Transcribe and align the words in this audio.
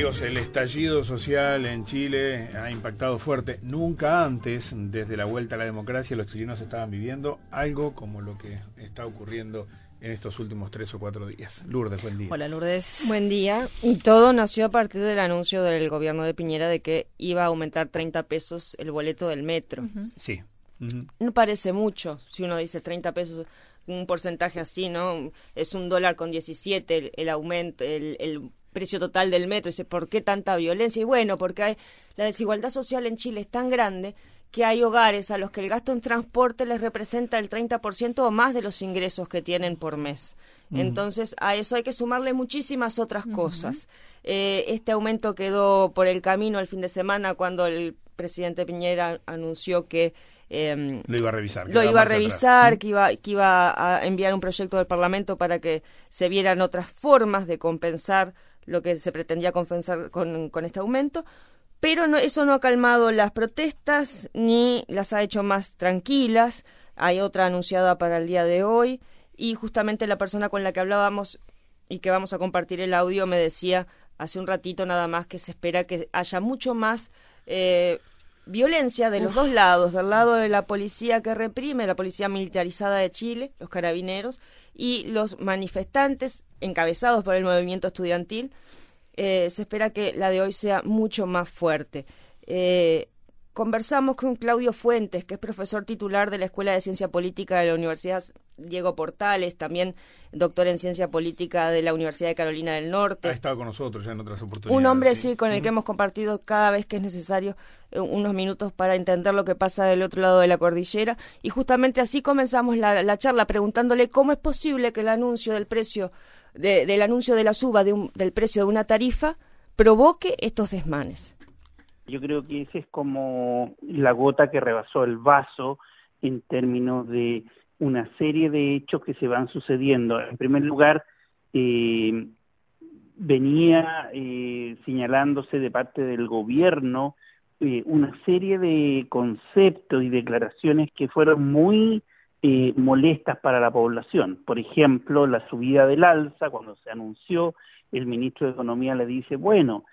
Amigos, 0.00 0.22
el 0.22 0.38
estallido 0.38 1.04
social 1.04 1.66
en 1.66 1.84
Chile 1.84 2.56
ha 2.56 2.70
impactado 2.70 3.18
fuerte. 3.18 3.58
Nunca 3.60 4.24
antes, 4.24 4.72
desde 4.74 5.14
la 5.14 5.26
vuelta 5.26 5.56
a 5.56 5.58
la 5.58 5.66
democracia, 5.66 6.16
los 6.16 6.26
chilenos 6.26 6.58
estaban 6.62 6.90
viviendo 6.90 7.38
algo 7.50 7.94
como 7.94 8.22
lo 8.22 8.38
que 8.38 8.60
está 8.78 9.04
ocurriendo 9.04 9.68
en 10.00 10.12
estos 10.12 10.38
últimos 10.38 10.70
tres 10.70 10.94
o 10.94 10.98
cuatro 10.98 11.26
días. 11.26 11.62
Lourdes, 11.68 12.00
buen 12.00 12.16
día. 12.16 12.28
Hola, 12.30 12.48
Lourdes. 12.48 13.02
Buen 13.08 13.28
día. 13.28 13.68
Y 13.82 13.96
todo 13.96 14.32
nació 14.32 14.64
a 14.64 14.68
partir 14.70 15.02
del 15.02 15.18
anuncio 15.18 15.62
del 15.62 15.90
gobierno 15.90 16.22
de 16.22 16.32
Piñera 16.32 16.68
de 16.68 16.80
que 16.80 17.08
iba 17.18 17.42
a 17.42 17.48
aumentar 17.48 17.88
30 17.88 18.22
pesos 18.22 18.76
el 18.80 18.92
boleto 18.92 19.28
del 19.28 19.42
metro. 19.42 19.86
Sí. 20.16 20.42
No 20.78 21.32
parece 21.34 21.74
mucho 21.74 22.18
si 22.30 22.42
uno 22.42 22.56
dice 22.56 22.80
30 22.80 23.12
pesos 23.12 23.46
un 23.86 24.06
porcentaje 24.06 24.60
así, 24.60 24.88
¿no? 24.88 25.30
Es 25.54 25.74
un 25.74 25.90
dólar 25.90 26.16
con 26.16 26.30
17 26.30 27.20
el, 27.20 27.28
aumento, 27.28 27.84
el, 27.84 28.16
el 28.18 28.50
precio 28.72 28.98
total 28.98 29.30
del 29.30 29.46
metro. 29.46 29.70
Dice, 29.70 29.84
¿por 29.84 30.08
qué 30.08 30.20
tanta 30.20 30.56
violencia? 30.56 31.00
Y 31.00 31.04
bueno, 31.04 31.36
porque 31.36 31.62
hay, 31.62 31.76
la 32.16 32.24
desigualdad 32.24 32.70
social 32.70 33.06
en 33.06 33.16
Chile 33.16 33.42
es 33.42 33.48
tan 33.48 33.70
grande 33.70 34.14
que 34.50 34.64
hay 34.64 34.82
hogares 34.82 35.30
a 35.30 35.38
los 35.38 35.50
que 35.50 35.60
el 35.60 35.68
gasto 35.68 35.92
en 35.92 36.00
transporte 36.00 36.66
les 36.66 36.80
representa 36.80 37.38
el 37.38 37.48
30% 37.48 38.18
o 38.18 38.30
más 38.30 38.52
de 38.52 38.62
los 38.62 38.82
ingresos 38.82 39.28
que 39.28 39.42
tienen 39.42 39.76
por 39.76 39.96
mes. 39.96 40.36
Entonces, 40.72 41.34
a 41.40 41.56
eso 41.56 41.76
hay 41.76 41.82
que 41.82 41.92
sumarle 41.92 42.32
muchísimas 42.32 42.98
otras 42.98 43.26
cosas. 43.26 43.88
Eh, 44.22 44.64
este 44.68 44.92
aumento 44.92 45.34
quedó 45.34 45.92
por 45.92 46.06
el 46.06 46.22
camino 46.22 46.60
el 46.60 46.68
fin 46.68 46.80
de 46.80 46.88
semana 46.88 47.34
cuando 47.34 47.66
el 47.66 47.96
presidente 48.14 48.66
Piñera 48.66 49.20
anunció 49.26 49.88
que 49.88 50.14
eh, 50.48 51.02
lo 51.06 51.16
iba 51.16 51.28
a 51.28 51.32
revisar. 51.32 51.68
Lo 51.70 51.82
iba 51.82 52.02
a 52.02 52.04
revisar, 52.04 52.78
que 52.78 52.88
iba, 52.88 53.14
que 53.14 53.30
iba 53.30 53.98
a 53.98 54.04
enviar 54.04 54.34
un 54.34 54.40
proyecto 54.40 54.76
del 54.76 54.86
Parlamento 54.86 55.36
para 55.36 55.60
que 55.60 55.84
se 56.10 56.28
vieran 56.28 56.60
otras 56.60 56.86
formas 56.90 57.46
de 57.46 57.58
compensar 57.58 58.34
lo 58.70 58.82
que 58.82 58.96
se 59.00 59.10
pretendía 59.10 59.50
compensar 59.50 60.10
con, 60.10 60.50
este 60.64 60.78
aumento, 60.78 61.24
pero 61.80 62.06
no, 62.06 62.18
eso 62.18 62.44
no 62.44 62.54
ha 62.54 62.60
calmado 62.60 63.10
las 63.10 63.32
protestas 63.32 64.30
ni 64.32 64.84
las 64.86 65.12
ha 65.12 65.22
hecho 65.22 65.42
más 65.42 65.72
tranquilas. 65.72 66.64
Hay 66.94 67.20
otra 67.20 67.46
anunciada 67.46 67.98
para 67.98 68.18
el 68.18 68.28
día 68.28 68.44
de 68.44 68.62
hoy 68.62 69.00
y 69.36 69.54
justamente 69.54 70.06
la 70.06 70.18
persona 70.18 70.50
con 70.50 70.62
la 70.62 70.72
que 70.72 70.78
hablábamos 70.78 71.40
y 71.88 71.98
que 71.98 72.10
vamos 72.10 72.32
a 72.32 72.38
compartir 72.38 72.80
el 72.80 72.94
audio 72.94 73.26
me 73.26 73.38
decía 73.38 73.88
hace 74.18 74.38
un 74.38 74.46
ratito 74.46 74.86
nada 74.86 75.08
más 75.08 75.26
que 75.26 75.40
se 75.40 75.50
espera 75.50 75.84
que 75.84 76.08
haya 76.12 76.38
mucho 76.38 76.72
más 76.72 77.10
eh, 77.46 77.98
violencia 78.50 79.10
de 79.10 79.20
los 79.20 79.34
dos 79.34 79.48
lados, 79.48 79.92
del 79.92 80.10
lado 80.10 80.34
de 80.34 80.48
la 80.48 80.66
policía 80.66 81.22
que 81.22 81.34
reprime, 81.34 81.86
la 81.86 81.94
policía 81.94 82.28
militarizada 82.28 82.98
de 82.98 83.10
Chile, 83.10 83.52
los 83.58 83.68
carabineros, 83.68 84.40
y 84.74 85.04
los 85.04 85.38
manifestantes 85.38 86.44
encabezados 86.60 87.22
por 87.22 87.34
el 87.34 87.44
movimiento 87.44 87.88
estudiantil. 87.88 88.52
Eh, 89.14 89.48
se 89.50 89.62
espera 89.62 89.90
que 89.90 90.14
la 90.14 90.30
de 90.30 90.40
hoy 90.40 90.52
sea 90.52 90.82
mucho 90.82 91.26
más 91.26 91.48
fuerte. 91.48 92.06
Eh, 92.46 93.09
Conversamos 93.52 94.14
con 94.14 94.36
Claudio 94.36 94.72
Fuentes, 94.72 95.24
que 95.24 95.34
es 95.34 95.40
profesor 95.40 95.84
titular 95.84 96.30
de 96.30 96.38
la 96.38 96.44
Escuela 96.44 96.72
de 96.72 96.80
Ciencia 96.80 97.08
Política 97.08 97.58
de 97.58 97.66
la 97.66 97.74
Universidad 97.74 98.22
Diego 98.56 98.94
Portales, 98.94 99.56
también 99.56 99.96
doctor 100.30 100.68
en 100.68 100.78
Ciencia 100.78 101.08
Política 101.10 101.70
de 101.70 101.82
la 101.82 101.92
Universidad 101.92 102.28
de 102.28 102.36
Carolina 102.36 102.74
del 102.74 102.90
Norte. 102.90 103.28
Ha 103.28 103.32
estado 103.32 103.56
con 103.56 103.66
nosotros 103.66 104.04
ya 104.04 104.12
en 104.12 104.20
otras 104.20 104.40
oportunidades. 104.42 104.76
Un 104.76 104.86
hombre, 104.86 105.16
sí, 105.16 105.34
con 105.34 105.50
el 105.50 105.62
que 105.62 105.68
hemos 105.68 105.82
compartido 105.82 106.42
cada 106.42 106.70
vez 106.70 106.86
que 106.86 106.96
es 106.96 107.02
necesario 107.02 107.56
eh, 107.90 107.98
unos 107.98 108.34
minutos 108.34 108.72
para 108.72 108.94
entender 108.94 109.34
lo 109.34 109.44
que 109.44 109.56
pasa 109.56 109.84
del 109.84 110.02
otro 110.02 110.22
lado 110.22 110.38
de 110.38 110.46
la 110.46 110.56
cordillera. 110.56 111.18
Y 111.42 111.48
justamente 111.48 112.00
así 112.00 112.22
comenzamos 112.22 112.76
la, 112.76 113.18
charla 113.18 113.46
preguntándole 113.46 114.10
cómo 114.10 114.30
es 114.30 114.38
posible 114.38 114.92
que 114.92 115.00
el 115.00 115.08
anuncio 115.08 115.54
del 115.54 115.66
precio, 115.66 116.12
del 116.54 117.02
anuncio 117.02 117.34
de 117.34 117.42
la 117.42 117.54
suba 117.54 117.82
del 117.82 118.32
precio 118.32 118.62
de 118.62 118.68
una 118.68 118.84
tarifa 118.84 119.38
provoque 119.74 120.36
estos 120.38 120.70
desmanes. 120.70 121.34
Yo 122.10 122.20
creo 122.20 122.44
que 122.46 122.62
ese 122.62 122.78
es 122.78 122.86
como 122.88 123.76
la 123.82 124.10
gota 124.12 124.50
que 124.50 124.60
rebasó 124.60 125.04
el 125.04 125.16
vaso 125.16 125.78
en 126.20 126.40
términos 126.42 127.08
de 127.08 127.44
una 127.78 128.08
serie 128.18 128.50
de 128.50 128.74
hechos 128.74 129.02
que 129.04 129.14
se 129.14 129.28
van 129.28 129.48
sucediendo. 129.48 130.20
En 130.20 130.36
primer 130.36 130.64
lugar, 130.64 131.04
eh, 131.52 132.26
venía 133.16 134.10
eh, 134.12 134.76
señalándose 134.84 135.60
de 135.60 135.70
parte 135.70 136.02
del 136.02 136.26
gobierno 136.26 137.16
eh, 137.60 137.82
una 137.86 138.12
serie 138.24 138.58
de 138.58 139.06
conceptos 139.08 140.02
y 140.02 140.08
declaraciones 140.08 140.90
que 140.92 141.08
fueron 141.08 141.50
muy 141.52 142.02
molestas 142.76 143.38
para 143.40 143.60
la 143.60 143.70
población. 143.70 144.38
Por 144.46 144.58
ejemplo, 144.58 145.26
la 145.26 145.46
subida 145.48 145.86
del 145.86 146.04
alza, 146.04 146.48
cuando 146.48 146.74
se 146.76 146.90
anunció, 146.90 147.54
el 147.92 148.06
ministro 148.06 148.46
de 148.46 148.54
Economía 148.54 148.94
le 148.94 149.04
dice, 149.04 149.36
bueno, 149.36 149.84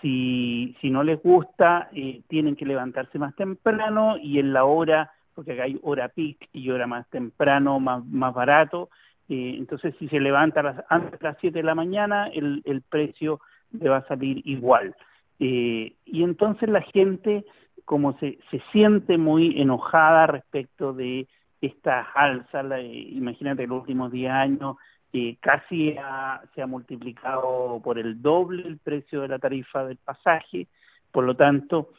si, 0.00 0.76
si 0.80 0.90
no 0.90 1.02
les 1.02 1.22
gusta, 1.22 1.88
eh, 1.92 2.22
tienen 2.28 2.56
que 2.56 2.66
levantarse 2.66 3.18
más 3.18 3.34
temprano 3.34 4.16
y 4.16 4.38
en 4.38 4.52
la 4.52 4.64
hora, 4.64 5.12
porque 5.34 5.52
acá 5.52 5.64
hay 5.64 5.78
hora 5.82 6.08
peak 6.08 6.48
y 6.52 6.70
hora 6.70 6.86
más 6.86 7.08
temprano, 7.08 7.80
más, 7.80 8.04
más 8.06 8.34
barato, 8.34 8.90
eh, 9.28 9.54
entonces 9.58 9.94
si 9.98 10.08
se 10.08 10.20
levanta 10.20 10.84
antes 10.88 11.18
de 11.18 11.24
las 11.28 11.36
7 11.40 11.58
de 11.58 11.64
la 11.64 11.74
mañana, 11.74 12.28
el, 12.28 12.62
el 12.64 12.82
precio 12.82 13.40
le 13.72 13.88
va 13.88 13.98
a 13.98 14.08
salir 14.08 14.40
igual. 14.46 14.94
Eh, 15.38 15.94
y 16.04 16.22
entonces 16.22 16.68
la 16.68 16.82
gente 16.82 17.44
como 17.84 18.18
se, 18.18 18.38
se 18.50 18.60
siente 18.70 19.16
muy 19.16 19.60
enojada 19.60 20.26
respecto 20.26 20.92
de 20.92 21.26
estas 21.60 22.06
alzas, 22.14 22.66
imagínate 22.84 23.66
los 23.66 23.80
últimos 23.80 24.12
10 24.12 24.30
años 24.30 24.76
casi 25.40 25.96
se 26.54 26.62
ha 26.62 26.66
multiplicado 26.66 27.80
por 27.82 27.98
el 27.98 28.20
doble 28.20 28.66
el 28.66 28.78
precio 28.78 29.22
de 29.22 29.28
la 29.28 29.38
tarifa 29.38 29.84
del 29.84 29.96
pasaje, 29.96 30.66
por 31.10 31.24
lo 31.24 31.34
tanto 31.34 31.90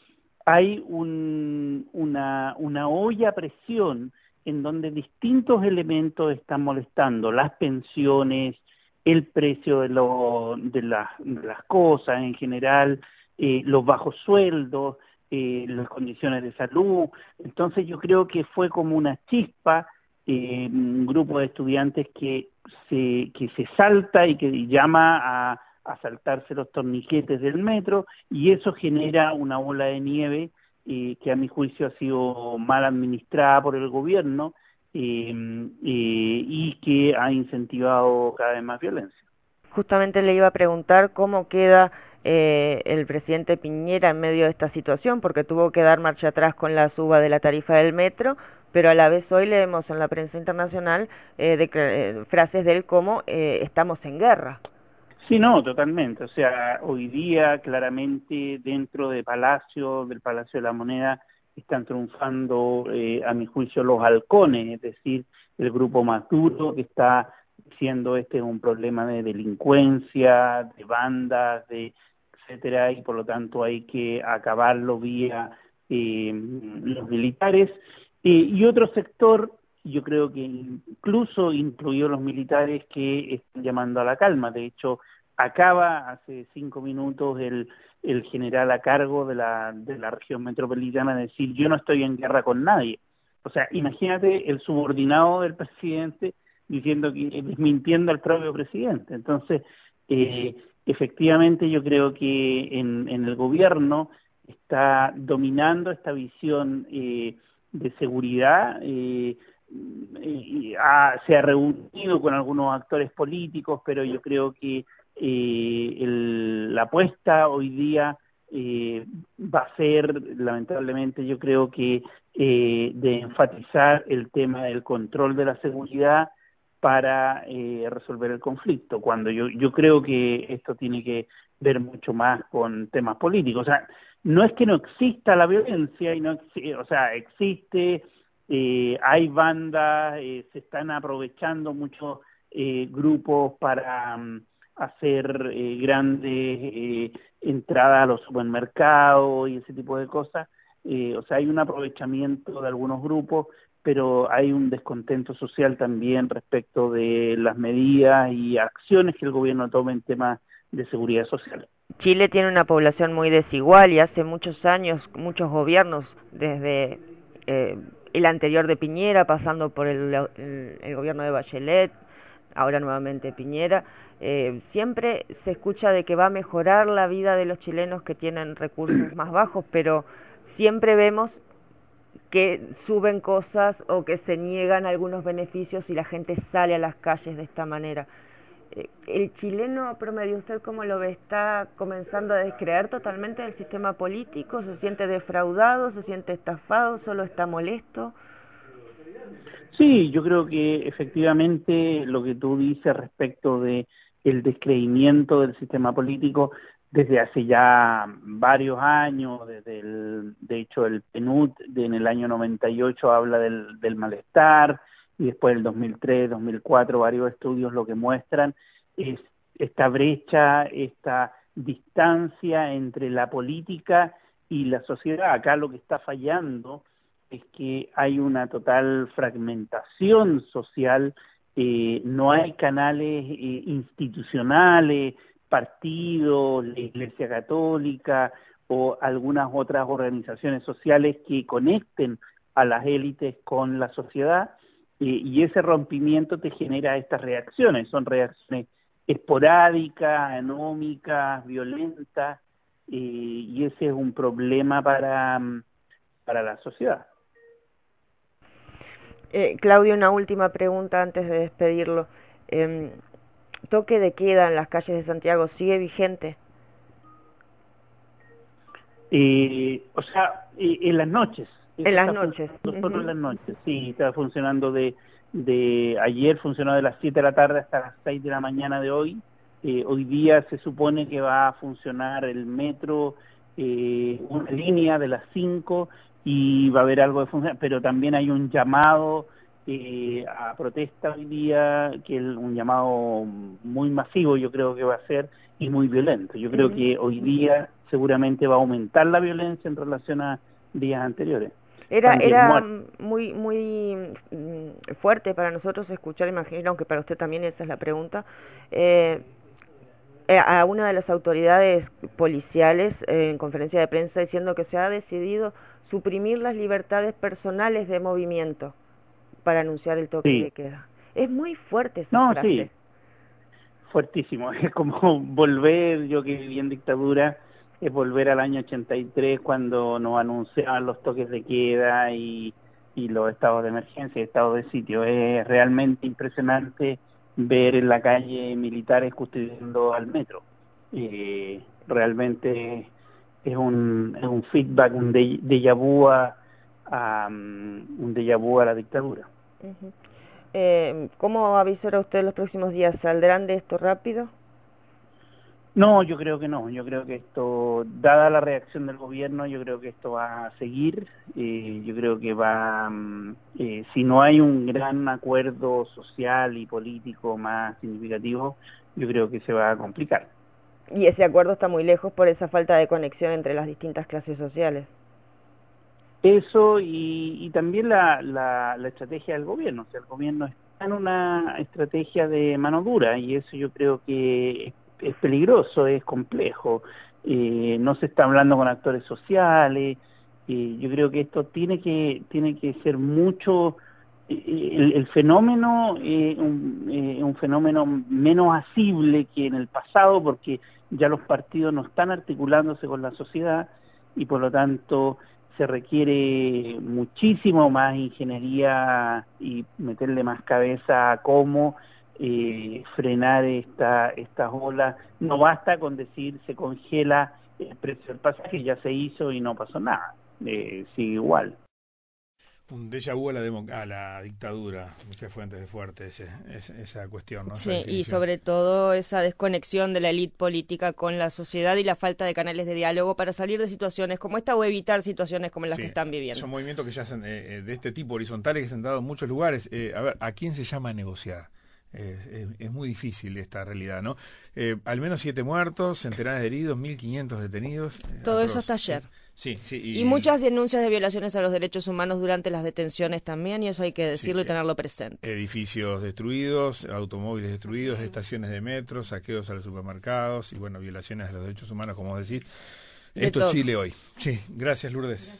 hay 0.46 0.82
una, 0.88 2.54
una 2.56 2.88
olla 2.88 3.28
a 3.30 3.32
presión 3.32 4.12
en 4.44 4.62
donde 4.62 4.90
distintos 4.90 5.64
elementos 5.64 6.32
están 6.32 6.62
molestando, 6.64 7.30
las 7.30 7.52
pensiones, 7.52 8.56
el 9.04 9.26
precio 9.26 9.80
de, 9.80 9.88
lo, 9.88 10.56
de, 10.58 10.82
las 10.82 11.62
cosas 11.66 12.22
en 12.22 12.34
general, 12.34 13.00
eh, 13.38 13.62
los 13.64 13.84
bajos 13.84 14.16
sueldos, 14.24 14.96
eh, 15.30 15.66
las 15.68 15.88
condiciones 15.88 16.42
de 16.42 16.52
salud. 16.52 17.08
Entonces 17.38 17.86
yo 17.86 17.98
creo 17.98 18.26
que 18.26 18.44
fue 18.44 18.68
como 18.68 18.96
una 18.96 19.18
chispa 19.28 19.86
eh, 20.26 20.68
un 20.72 21.06
grupo 21.06 21.38
de 21.38 21.46
estudiantes 21.46 22.08
que 22.14 22.48
se, 22.88 23.30
que 23.32 23.50
se 23.56 23.66
salta 23.76 24.26
y 24.26 24.36
que 24.36 24.66
llama 24.66 25.20
a, 25.52 25.60
saltarse 26.02 26.54
los 26.54 26.70
torniquetes 26.70 27.40
del 27.40 27.58
metro 27.58 28.06
y 28.30 28.52
eso 28.52 28.72
genera 28.72 29.32
una 29.32 29.58
ola 29.58 29.86
de 29.86 29.98
nieve 29.98 30.50
eh, 30.86 31.16
que 31.20 31.32
a 31.32 31.36
mi 31.36 31.48
juicio 31.48 31.88
ha 31.88 31.90
sido 31.98 32.58
mal 32.58 32.84
administrada 32.84 33.60
por 33.60 33.74
el 33.74 33.88
gobierno 33.88 34.54
eh, 34.94 35.32
y 35.82 36.78
que 36.80 37.16
ha 37.18 37.32
incentivado 37.32 38.36
cada 38.38 38.52
vez 38.52 38.62
más 38.62 38.78
violencia. 38.78 39.18
Justamente 39.70 40.22
le 40.22 40.34
iba 40.34 40.46
a 40.46 40.52
preguntar 40.52 41.12
cómo 41.12 41.48
queda 41.48 41.90
el 42.22 43.06
presidente 43.06 43.56
Piñera 43.56 44.10
en 44.10 44.20
medio 44.20 44.44
de 44.44 44.50
esta 44.50 44.70
situación, 44.70 45.20
porque 45.20 45.42
tuvo 45.42 45.72
que 45.72 45.80
dar 45.80 45.98
marcha 45.98 46.28
atrás 46.28 46.54
con 46.54 46.76
la 46.76 46.90
suba 46.90 47.18
de 47.18 47.30
la 47.30 47.40
tarifa 47.40 47.74
del 47.74 47.94
metro, 47.94 48.36
pero 48.72 48.90
a 48.90 48.94
la 48.94 49.08
vez 49.08 49.30
hoy 49.30 49.46
leemos 49.46 49.88
en 49.90 49.98
la 49.98 50.08
prensa 50.08 50.38
internacional 50.38 51.08
eh, 51.38 51.68
eh 51.72 52.24
frases 52.28 52.64
de 52.64 52.76
él 52.76 52.84
como 52.84 53.22
eh, 53.26 53.60
estamos 53.62 53.98
en 54.04 54.18
guerra. 54.18 54.60
Sí, 55.28 55.38
no, 55.38 55.62
totalmente. 55.62 56.24
O 56.24 56.28
sea, 56.28 56.80
hoy 56.82 57.08
día 57.08 57.58
claramente 57.58 58.60
dentro 58.62 59.10
de 59.10 59.22
Palacio, 59.22 60.06
del 60.06 60.20
Palacio 60.20 60.58
de 60.58 60.62
la 60.62 60.72
Moneda, 60.72 61.22
están 61.54 61.84
triunfando, 61.84 62.86
eh, 62.92 63.22
a 63.24 63.34
mi 63.34 63.46
juicio, 63.46 63.84
los 63.84 64.02
halcones, 64.02 64.74
es 64.74 64.80
decir, 64.80 65.24
el 65.58 65.70
grupo 65.70 66.02
más 66.02 66.28
duro 66.28 66.74
que 66.74 66.80
está 66.82 67.32
diciendo 67.64 68.16
este 68.16 68.38
es 68.38 68.42
un 68.42 68.60
problema 68.60 69.06
de 69.06 69.22
delincuencia, 69.22 70.68
de 70.76 70.84
bandas, 70.84 71.68
de 71.68 71.92
etcétera, 72.32 72.90
y 72.90 73.02
por 73.02 73.14
lo 73.14 73.24
tanto 73.24 73.62
hay 73.62 73.82
que 73.82 74.22
acabarlo 74.24 74.98
vía 74.98 75.50
los 75.88 77.08
militares 77.08 77.68
y 78.22 78.64
otro 78.64 78.88
sector, 78.92 79.50
yo 79.84 80.02
creo 80.02 80.32
que 80.32 80.40
incluso 80.40 81.52
incluyó 81.52 82.08
los 82.08 82.20
militares 82.20 82.84
que 82.92 83.34
están 83.34 83.62
llamando 83.62 84.00
a 84.00 84.04
la 84.04 84.16
calma. 84.16 84.50
De 84.50 84.66
hecho, 84.66 85.00
acaba 85.36 86.10
hace 86.10 86.46
cinco 86.52 86.80
minutos 86.82 87.40
el, 87.40 87.68
general 88.30 88.70
a 88.70 88.80
cargo 88.80 89.26
de 89.26 89.34
la, 89.34 89.72
de 89.74 89.98
la 89.98 90.10
región 90.10 90.42
metropolitana 90.42 91.14
de 91.14 91.22
decir 91.22 91.52
yo 91.52 91.68
no 91.68 91.76
estoy 91.76 92.02
en 92.02 92.16
guerra 92.16 92.42
con 92.42 92.64
nadie. 92.64 92.98
O 93.42 93.50
sea, 93.50 93.68
imagínate 93.72 94.50
el 94.50 94.60
subordinado 94.60 95.40
del 95.40 95.54
presidente 95.54 96.34
diciendo 96.68 97.12
que 97.12 97.42
desmintiendo 97.42 98.12
al 98.12 98.20
propio 98.20 98.52
presidente. 98.52 99.14
Entonces, 99.14 99.62
eh, 100.08 100.56
efectivamente 100.86 101.70
yo 101.70 101.82
creo 101.82 102.12
que 102.14 102.68
en, 102.78 103.08
en 103.08 103.24
el 103.24 103.34
gobierno 103.34 104.10
está 104.46 105.12
dominando 105.16 105.90
esta 105.90 106.12
visión 106.12 106.86
eh, 106.90 107.36
de 107.72 107.90
seguridad 107.98 108.78
eh, 108.82 109.36
se 111.26 111.36
ha 111.36 111.42
reunido 111.42 112.20
con 112.20 112.34
algunos 112.34 112.74
actores 112.74 113.12
políticos, 113.12 113.82
pero 113.84 114.04
yo 114.04 114.20
creo 114.20 114.52
que 114.52 114.84
la 115.16 116.82
apuesta 116.82 117.48
hoy 117.48 117.68
día 117.68 118.18
va 118.52 119.60
a 119.60 119.76
ser, 119.76 120.20
lamentablemente, 120.38 121.24
yo 121.24 121.38
creo 121.38 121.70
que 121.70 122.02
de 122.34 123.20
enfatizar 123.20 124.04
el 124.08 124.30
tema 124.30 124.64
del 124.64 124.82
control 124.82 125.36
de 125.36 125.44
la 125.44 125.56
seguridad 125.60 126.30
para 126.80 127.44
resolver 127.90 128.32
el 128.32 128.40
conflicto, 128.40 129.00
cuando 129.00 129.30
yo, 129.30 129.48
yo 129.48 129.70
creo 129.70 130.02
que 130.02 130.46
esto 130.48 130.74
tiene 130.74 131.04
que 131.04 131.28
ver 131.60 131.78
mucho 131.78 132.12
más 132.12 132.42
con 132.50 132.88
temas 132.88 133.16
políticos. 133.18 133.62
O 133.62 133.64
sea, 133.66 133.86
no 134.22 134.44
es 134.44 134.52
que 134.52 134.66
no 134.66 134.74
exista 134.74 135.36
la 135.36 135.46
violencia, 135.46 136.14
y 136.14 136.20
no 136.20 136.38
o 136.78 136.84
sea, 136.84 137.14
existe, 137.14 138.02
eh, 138.48 138.98
hay 139.02 139.28
bandas, 139.28 140.18
eh, 140.18 140.46
se 140.52 140.58
están 140.58 140.90
aprovechando 140.90 141.72
muchos 141.72 142.18
eh, 142.50 142.88
grupos 142.90 143.54
para 143.60 144.16
mm, 144.16 144.42
hacer 144.76 145.52
grandes 145.80 147.12
entradas 147.40 148.02
a 148.02 148.06
los 148.06 148.20
supermercados 148.22 149.48
y 149.48 149.58
ese 149.58 149.72
tipo 149.72 149.98
de 149.98 150.06
cosas. 150.06 150.48
o 150.84 151.22
sea, 151.22 151.36
hay 151.36 151.46
un 151.46 151.58
aprovechamiento 151.58 152.60
de 152.60 152.68
algunos 152.68 153.02
grupos, 153.02 153.48
pero 153.82 154.30
hay 154.32 154.52
un 154.52 154.70
descontento 154.70 155.34
social 155.34 155.76
también 155.76 156.28
respecto 156.28 156.90
de 156.90 157.36
las 157.38 157.56
medidas 157.56 158.32
y 158.32 158.58
acciones 158.58 159.16
que 159.16 159.26
el 159.26 159.32
gobierno 159.32 159.70
toma 159.70 159.92
en 159.92 160.02
temas 160.02 160.40
de 160.72 160.86
seguridad 160.86 161.26
social. 161.26 161.68
Chile 162.00 162.30
tiene 162.30 162.48
una 162.48 162.64
población 162.64 163.12
muy 163.12 163.28
desigual 163.28 163.92
y 163.92 164.00
hace 164.00 164.24
muchos 164.24 164.64
años 164.64 165.06
muchos 165.14 165.50
gobiernos, 165.50 166.06
desde 166.32 166.98
eh, 167.46 167.76
el 168.14 168.26
anterior 168.26 168.66
de 168.66 168.76
Piñera, 168.76 169.26
pasando 169.26 169.68
por 169.68 169.86
el, 169.86 170.10
gobierno 170.96 171.22
de 171.22 171.30
Bachelet, 171.30 171.92
ahora 172.54 172.80
nuevamente 172.80 173.32
Piñera, 173.32 173.84
eh, 174.18 174.62
siempre 174.72 175.26
se 175.44 175.50
escucha 175.50 175.92
de 175.92 176.04
que 176.04 176.16
va 176.16 176.26
a 176.26 176.30
mejorar 176.30 176.86
la 176.86 177.06
vida 177.06 177.36
de 177.36 177.44
los 177.44 177.58
chilenos 177.58 178.02
que 178.02 178.14
tienen 178.14 178.56
recursos 178.56 178.96
más 179.14 179.30
bajos, 179.30 179.66
pero 179.70 180.06
siempre 180.56 180.96
vemos 180.96 181.30
que 182.30 182.62
suben 182.86 183.20
cosas 183.20 183.76
o 183.88 184.06
que 184.06 184.18
se 184.24 184.38
niegan 184.38 184.86
algunos 184.86 185.22
beneficios 185.22 185.84
y 185.88 185.92
la 185.92 186.04
gente 186.04 186.34
sale 186.50 186.74
a 186.74 186.78
las 186.78 186.94
calles 186.94 187.36
de 187.36 187.42
esta 187.42 187.66
manera. 187.66 188.06
El 189.06 189.34
chileno 189.34 189.96
promedio, 189.98 190.38
¿usted 190.38 190.62
cómo 190.62 190.84
lo 190.84 190.98
ve? 190.98 191.10
¿Está 191.10 191.68
comenzando 191.76 192.34
a 192.34 192.38
descreer 192.38 192.88
totalmente 192.88 193.42
del 193.42 193.56
sistema 193.56 193.94
político? 193.94 194.62
¿Se 194.62 194.76
siente 194.78 195.06
defraudado? 195.08 195.92
¿Se 195.92 196.02
siente 196.04 196.32
estafado? 196.32 197.00
¿Solo 197.04 197.24
está 197.24 197.46
molesto? 197.46 198.14
Sí, 199.72 200.10
yo 200.10 200.22
creo 200.22 200.46
que 200.46 200.86
efectivamente 200.86 202.04
lo 202.06 202.22
que 202.22 202.34
tú 202.34 202.58
dices 202.58 202.94
respecto 202.94 203.60
de 203.60 203.88
el 204.22 204.42
descreimiento 204.42 205.40
del 205.40 205.56
sistema 205.58 205.92
político 205.92 206.52
desde 206.90 207.20
hace 207.20 207.46
ya 207.46 208.06
varios 208.22 208.78
años, 208.80 209.46
desde 209.46 209.80
el, 209.80 210.34
de 210.40 210.60
hecho 210.60 210.86
el 210.86 211.02
PNUD 211.02 211.50
en 211.76 211.94
el 211.94 212.06
año 212.06 212.28
98 212.28 213.12
habla 213.12 213.38
del, 213.38 213.78
del 213.80 213.96
malestar, 213.96 214.80
y 215.20 215.26
después 215.26 215.54
el 215.54 215.62
2003, 215.62 216.30
2004, 216.30 216.98
varios 216.98 217.30
estudios 217.30 217.74
lo 217.74 217.84
que 217.84 217.94
muestran 217.94 218.54
es 218.96 219.20
esta 219.58 219.88
brecha, 219.88 220.62
esta 220.64 221.34
distancia 221.54 222.72
entre 222.72 223.10
la 223.10 223.28
política 223.28 224.14
y 224.48 224.64
la 224.64 224.82
sociedad. 224.84 225.34
Acá 225.34 225.56
lo 225.56 225.68
que 225.68 225.76
está 225.76 225.98
fallando 225.98 226.84
es 227.28 227.44
que 227.52 227.90
hay 227.94 228.18
una 228.18 228.46
total 228.46 229.12
fragmentación 229.14 230.40
social, 230.50 231.14
eh, 231.54 232.00
no 232.02 232.32
hay 232.32 232.52
canales 232.54 233.26
eh, 233.28 233.62
institucionales, 233.66 235.16
partidos, 235.50 236.64
la 236.64 236.80
Iglesia 236.80 237.28
Católica 237.28 238.32
o 238.68 238.96
algunas 239.02 239.50
otras 239.52 239.84
organizaciones 239.86 240.62
sociales 240.62 241.18
que 241.28 241.44
conecten 241.44 242.18
a 242.54 242.64
las 242.64 242.86
élites 242.86 243.36
con 243.44 243.78
la 243.78 243.92
sociedad 243.92 244.52
y 245.00 245.42
ese 245.42 245.62
rompimiento 245.62 246.38
te 246.38 246.50
genera 246.50 246.96
estas 246.98 247.22
reacciones, 247.22 247.88
son 247.88 248.04
reacciones 248.04 248.66
esporádicas, 249.06 250.32
anómicas, 250.32 251.44
violentas, 251.46 252.38
y 252.86 253.64
ese 253.64 253.86
es 253.86 253.92
un 253.92 254.12
problema 254.12 254.82
para, 254.82 255.40
para 256.24 256.42
la 256.42 256.56
sociedad. 256.58 257.06
Eh, 259.32 259.56
Claudio, 259.60 259.94
una 259.94 260.10
última 260.10 260.50
pregunta 260.50 261.02
antes 261.02 261.28
de 261.28 261.40
despedirlo. 261.40 262.08
Eh, 262.48 262.92
¿Toque 263.68 264.00
de 264.00 264.12
queda 264.12 264.48
en 264.48 264.56
las 264.56 264.68
calles 264.68 264.96
de 264.96 265.04
Santiago 265.04 265.48
sigue 265.56 265.78
vigente? 265.78 266.36
Eh, 269.12 269.82
o 269.94 270.02
sea, 270.02 270.48
eh, 270.56 270.78
en 270.82 270.96
las 270.96 271.08
noches, 271.08 271.48
en 271.84 271.94
las 271.94 272.12
noches. 272.12 272.50
Solo 272.62 273.00
en 273.00 273.06
las 273.06 273.16
noches, 273.16 273.56
sí, 273.64 273.90
está 273.90 274.12
funcionando 274.12 274.72
de, 274.72 274.94
de 275.32 275.98
ayer, 276.00 276.38
funcionó 276.38 276.74
de 276.74 276.82
las 276.82 276.96
7 277.00 277.14
de 277.14 277.22
la 277.22 277.32
tarde 277.32 277.60
hasta 277.60 277.80
las 277.80 277.94
6 278.04 278.22
de 278.22 278.30
la 278.30 278.40
mañana 278.40 278.80
de 278.80 278.90
hoy. 278.90 279.20
Eh, 279.62 279.84
hoy 279.86 280.04
día 280.04 280.42
se 280.48 280.58
supone 280.58 281.06
que 281.06 281.20
va 281.20 281.48
a 281.48 281.52
funcionar 281.54 282.24
el 282.24 282.46
metro, 282.46 283.14
eh, 283.56 284.20
una 284.28 284.50
línea 284.50 284.98
de 284.98 285.08
las 285.08 285.22
5 285.34 285.88
y 286.24 286.70
va 286.70 286.80
a 286.80 286.82
haber 286.82 287.00
algo 287.00 287.20
de 287.20 287.26
función, 287.26 287.56
pero 287.60 287.80
también 287.80 288.14
hay 288.14 288.30
un 288.30 288.50
llamado 288.50 289.26
eh, 289.66 290.24
a 290.26 290.54
protesta 290.56 291.14
hoy 291.14 291.26
día, 291.26 291.92
que 292.04 292.16
es 292.16 292.22
un 292.22 292.54
llamado 292.54 293.26
muy 293.62 293.90
masivo 293.90 294.36
yo 294.36 294.50
creo 294.50 294.74
que 294.74 294.84
va 294.84 294.94
a 294.94 295.06
ser 295.06 295.28
y 295.58 295.68
muy 295.68 295.88
violento. 295.88 296.38
Yo 296.38 296.50
creo 296.50 296.74
que 296.74 296.96
hoy 296.98 297.20
día 297.20 297.68
seguramente 297.90 298.46
va 298.46 298.54
a 298.54 298.58
aumentar 298.58 299.06
la 299.06 299.20
violencia 299.20 299.68
en 299.68 299.76
relación 299.76 300.22
a 300.22 300.40
días 300.72 301.02
anteriores. 301.02 301.52
Era, 301.90 302.14
era 302.14 302.64
muy, 302.98 303.32
muy 303.32 304.14
mm, 304.30 304.94
fuerte 305.00 305.34
para 305.34 305.50
nosotros 305.50 305.90
escuchar, 305.90 306.28
imagino, 306.28 306.70
aunque 306.70 306.84
para 306.84 307.00
usted 307.00 307.16
también 307.16 307.42
esa 307.42 307.64
es 307.64 307.68
la 307.68 307.78
pregunta, 307.78 308.24
eh, 308.70 309.20
eh, 310.28 310.38
a 310.38 310.64
una 310.64 310.86
de 310.86 310.92
las 310.92 311.10
autoridades 311.10 311.84
policiales 312.16 312.94
en 313.08 313.36
conferencia 313.38 313.80
de 313.80 313.88
prensa 313.88 314.20
diciendo 314.20 314.54
que 314.54 314.64
se 314.66 314.78
ha 314.78 314.88
decidido 314.88 315.52
suprimir 315.90 316.38
las 316.38 316.54
libertades 316.54 317.12
personales 317.14 317.88
de 317.88 317.98
movimiento 317.98 318.72
para 319.42 319.60
anunciar 319.60 319.98
el 319.98 320.08
toque 320.08 320.44
de 320.44 320.50
queda. 320.52 320.86
Es 321.16 321.28
muy 321.28 321.56
fuerte 321.56 322.02
esa 322.02 322.16
no, 322.16 322.40
Sí. 322.42 322.70
Fuertísimo, 323.90 324.52
es 324.52 324.70
como 324.70 325.18
volver, 325.18 326.06
yo 326.06 326.22
que 326.22 326.36
viví 326.36 326.60
en 326.60 326.68
dictadura, 326.68 327.38
es 327.80 327.92
volver 327.92 328.28
al 328.28 328.40
año 328.40 328.60
83 328.60 329.40
cuando 329.40 329.98
nos 329.98 330.20
anunciaban 330.20 330.86
los 330.86 331.02
toques 331.02 331.30
de 331.30 331.42
queda 331.42 332.12
y, 332.12 332.54
los 332.94 333.32
estados 333.32 333.62
de 333.62 333.70
emergencia 333.70 334.20
y 334.20 334.24
estados 334.24 334.56
de 334.56 334.70
sitio. 334.70 335.04
Es 335.04 335.46
realmente 335.48 336.06
impresionante 336.06 336.98
ver 337.34 337.74
en 337.74 337.88
la 337.88 338.02
calle 338.02 338.54
militares 338.56 339.14
custodiando 339.14 339.94
al 339.94 340.06
metro. 340.06 340.42
Eh, 340.92 341.62
realmente 341.88 342.86
es 343.42 343.56
un, 343.56 344.18
es 344.20 344.28
un 344.28 344.42
feedback, 344.42 344.94
un 344.94 345.14
déjà 345.14 345.74
vu 345.74 346.08
a, 346.08 346.36
um, 346.90 348.04
un 348.04 348.14
déjà 348.14 348.36
vu 348.36 348.62
la 348.62 348.74
dictadura. 348.74 349.26
eh, 350.52 351.08
¿Cómo 351.16 351.56
avisará 351.56 352.00
usted 352.00 352.22
los 352.22 352.34
próximos 352.34 352.72
días? 352.72 352.94
¿Saldrán 353.00 353.46
de 353.46 353.54
esto 353.54 353.78
rápido? 353.78 354.28
No, 355.74 356.02
yo 356.02 356.16
creo 356.16 356.38
que 356.40 356.48
no. 356.48 356.68
Yo 356.70 356.84
creo 356.84 357.06
que 357.06 357.16
esto, 357.16 357.84
dada 357.86 358.28
la 358.30 358.40
reacción 358.40 358.86
del 358.86 358.96
gobierno, 358.96 359.46
yo 359.46 359.60
creo 359.62 359.80
que 359.80 359.88
esto 359.90 360.12
va 360.12 360.46
a 360.46 360.50
seguir. 360.58 361.06
Eh, 361.36 361.82
yo 361.84 361.94
creo 361.94 362.18
que 362.18 362.34
va, 362.34 362.90
mm, 362.90 363.36
eh, 363.58 363.84
si 363.94 364.02
no 364.04 364.20
hay 364.22 364.40
un 364.40 364.66
gran 364.66 365.08
acuerdo 365.08 365.84
social 365.86 366.56
y 366.58 366.66
político 366.66 367.38
más 367.38 367.78
significativo, 367.80 368.58
yo 368.96 369.06
creo 369.08 369.30
que 369.30 369.40
se 369.40 369.52
va 369.52 369.70
a 369.70 369.76
complicar. 369.76 370.28
Y 370.90 371.06
ese 371.06 371.24
acuerdo 371.24 371.52
está 371.52 371.68
muy 371.68 371.84
lejos 371.84 372.12
por 372.12 372.28
esa 372.28 372.48
falta 372.48 372.76
de 372.76 372.88
conexión 372.88 373.32
entre 373.32 373.54
las 373.54 373.66
distintas 373.66 374.06
clases 374.06 374.38
sociales. 374.38 374.88
Eso 376.22 376.80
y, 376.80 377.38
y 377.40 377.50
también 377.50 377.88
la, 377.88 378.20
la, 378.22 378.76
la 378.76 378.88
estrategia 378.88 379.34
del 379.34 379.44
gobierno. 379.44 379.82
O 379.82 379.86
sea, 379.90 380.00
el 380.00 380.06
gobierno 380.06 380.46
está 380.46 380.84
en 380.84 380.92
una 380.92 381.56
estrategia 381.58 382.28
de 382.28 382.58
mano 382.58 382.82
dura 382.82 383.18
y 383.18 383.36
eso 383.36 383.56
yo 383.56 383.70
creo 383.72 384.02
que 384.04 384.68
es 384.68 384.74
peligroso, 385.20 385.86
es 385.86 386.04
complejo, 386.04 386.82
eh, 387.24 387.76
no 387.80 387.94
se 387.94 388.06
está 388.06 388.24
hablando 388.24 388.56
con 388.56 388.68
actores 388.68 389.04
sociales, 389.04 389.98
eh, 390.48 390.76
yo 390.78 390.90
creo 390.90 391.10
que 391.10 391.20
esto 391.20 391.44
tiene 391.44 391.80
que, 391.80 392.22
tiene 392.28 392.56
que 392.56 392.74
ser 392.82 392.98
mucho, 392.98 393.76
eh, 394.28 394.92
el, 394.94 395.06
fenómeno 395.08 395.96
es 396.02 396.38
un, 396.38 397.18
un, 397.22 397.34
fenómeno 397.36 397.86
menos 398.08 398.56
asible 398.56 399.26
que 399.34 399.46
en 399.46 399.54
el 399.54 399.66
pasado 399.66 400.22
porque 400.22 400.60
ya 400.90 401.08
los 401.08 401.20
partidos 401.20 401.72
no 401.72 401.82
están 401.82 402.10
articulándose 402.10 402.86
con 402.86 403.02
la 403.02 403.10
sociedad 403.12 403.68
y 404.16 404.26
por 404.26 404.40
lo 404.40 404.50
tanto 404.50 405.18
se 405.56 405.66
requiere 405.66 406.78
muchísimo 406.80 407.68
más 407.70 407.94
ingeniería 407.94 409.26
y 409.38 409.64
meterle 409.78 410.24
más 410.24 410.42
cabeza 410.42 411.12
a 411.12 411.18
cómo 411.18 411.76
eh, 412.20 412.84
frenar 412.94 413.44
esta, 413.44 414.10
estas 414.10 414.50
olas. 414.52 414.96
No 415.20 415.38
basta 415.38 415.78
con 415.78 415.96
decir 415.96 416.38
se 416.46 416.54
congela 416.54 417.34
el 417.58 417.74
precio 417.76 418.08
del 418.08 418.18
pasaje, 418.18 418.62
ya 418.62 418.76
se 418.76 418.92
hizo 418.92 419.32
y 419.32 419.40
no 419.40 419.54
pasó 419.54 419.80
nada, 419.80 420.14
eh, 420.44 420.86
sigue 420.94 421.14
igual 421.14 421.56
un 422.70 422.90
déjà 422.90 423.14
vu 423.14 423.30
a 423.30 423.32
la, 423.32 423.82
a 423.82 423.86
la 423.86 424.22
dictadura, 424.22 424.94
fue 425.16 425.28
Fuentes 425.28 425.60
de 425.60 425.66
Fuerte, 425.66 426.06
ese, 426.06 426.28
esa 426.54 427.08
cuestión. 427.08 427.48
¿no? 427.48 427.56
Sí, 427.56 427.82
y 427.86 428.04
sobre 428.04 428.38
todo 428.38 428.92
esa 428.92 429.20
desconexión 429.20 429.92
de 429.92 430.00
la 430.00 430.10
élite 430.10 430.34
política 430.36 430.92
con 430.92 431.18
la 431.18 431.30
sociedad 431.30 431.76
y 431.76 431.84
la 431.84 431.96
falta 431.96 432.24
de 432.24 432.34
canales 432.34 432.66
de 432.66 432.74
diálogo 432.74 433.16
para 433.16 433.32
salir 433.32 433.58
de 433.58 433.68
situaciones 433.68 434.18
como 434.18 434.38
esta 434.38 434.54
o 434.54 434.64
evitar 434.64 435.02
situaciones 435.02 435.50
como 435.50 435.66
las 435.66 435.78
que 435.78 435.86
están 435.86 436.10
viviendo. 436.10 436.40
Son 436.40 436.50
movimientos 436.50 436.86
que 436.86 436.92
ya 436.92 437.04
son, 437.04 437.24
eh, 437.24 437.62
de 437.62 437.72
este 437.72 437.92
tipo, 437.92 438.14
horizontales, 438.14 438.62
que 438.62 438.68
se 438.68 438.74
han 438.74 438.82
dado 438.82 438.98
en 438.98 439.04
muchos 439.04 439.28
lugares. 439.28 439.68
a 439.94 440.00
ver, 440.00 440.16
¿a 440.20 440.32
quién 440.32 440.52
se 440.52 440.64
llama 440.64 440.90
a 440.90 440.94
negociar? 440.94 441.48
Es, 441.92 442.70
muy 442.70 442.88
difícil 442.88 443.36
esta 443.36 443.64
realidad, 443.64 444.02
¿no? 444.02 444.16
Eh, 444.54 444.76
al 444.84 445.00
menos 445.00 445.20
siete 445.20 445.42
muertos, 445.42 445.98
centenares 445.98 446.40
de 446.40 446.46
heridos, 446.46 446.78
1.500 446.78 447.38
detenidos. 447.38 448.00
Eh, 448.00 448.20
Todo 448.24 448.40
eso 448.40 448.58
hasta 448.58 448.74
ayer. 448.74 449.02
Sí, 449.34 449.58
sí. 449.62 449.98
Y, 449.98 450.04
muchas 450.04 450.40
denuncias 450.40 450.82
de 450.82 450.90
violaciones 450.90 451.34
a 451.34 451.40
los 451.40 451.50
derechos 451.50 451.88
humanos 451.88 452.20
durante 452.20 452.50
las 452.50 452.62
detenciones 452.62 453.22
también, 453.22 453.62
y 453.62 453.68
eso 453.68 453.82
hay 453.82 453.92
que 453.92 454.06
decirlo 454.06 454.42
y 454.42 454.44
tenerlo 454.44 454.76
presente. 454.76 455.32
Edificios 455.32 456.02
destruidos, 456.02 456.84
automóviles 456.84 457.50
destruidos, 457.50 458.00
estaciones 458.00 458.50
de 458.50 458.60
metro, 458.60 459.02
saqueos 459.02 459.48
a 459.50 459.54
los 459.54 459.64
supermercados 459.64 460.52
y, 460.52 460.56
bueno, 460.56 460.78
violaciones 460.78 461.30
a 461.30 461.32
los 461.32 461.42
derechos 461.42 461.70
humanos, 461.70 461.96
como 461.96 462.18
decís. 462.18 462.42
Esto 463.14 463.46
es 463.46 463.52
Chile 463.52 463.76
hoy. 463.76 463.94
Sí, 464.16 464.38
gracias 464.48 464.92
Lourdes. 464.92 465.32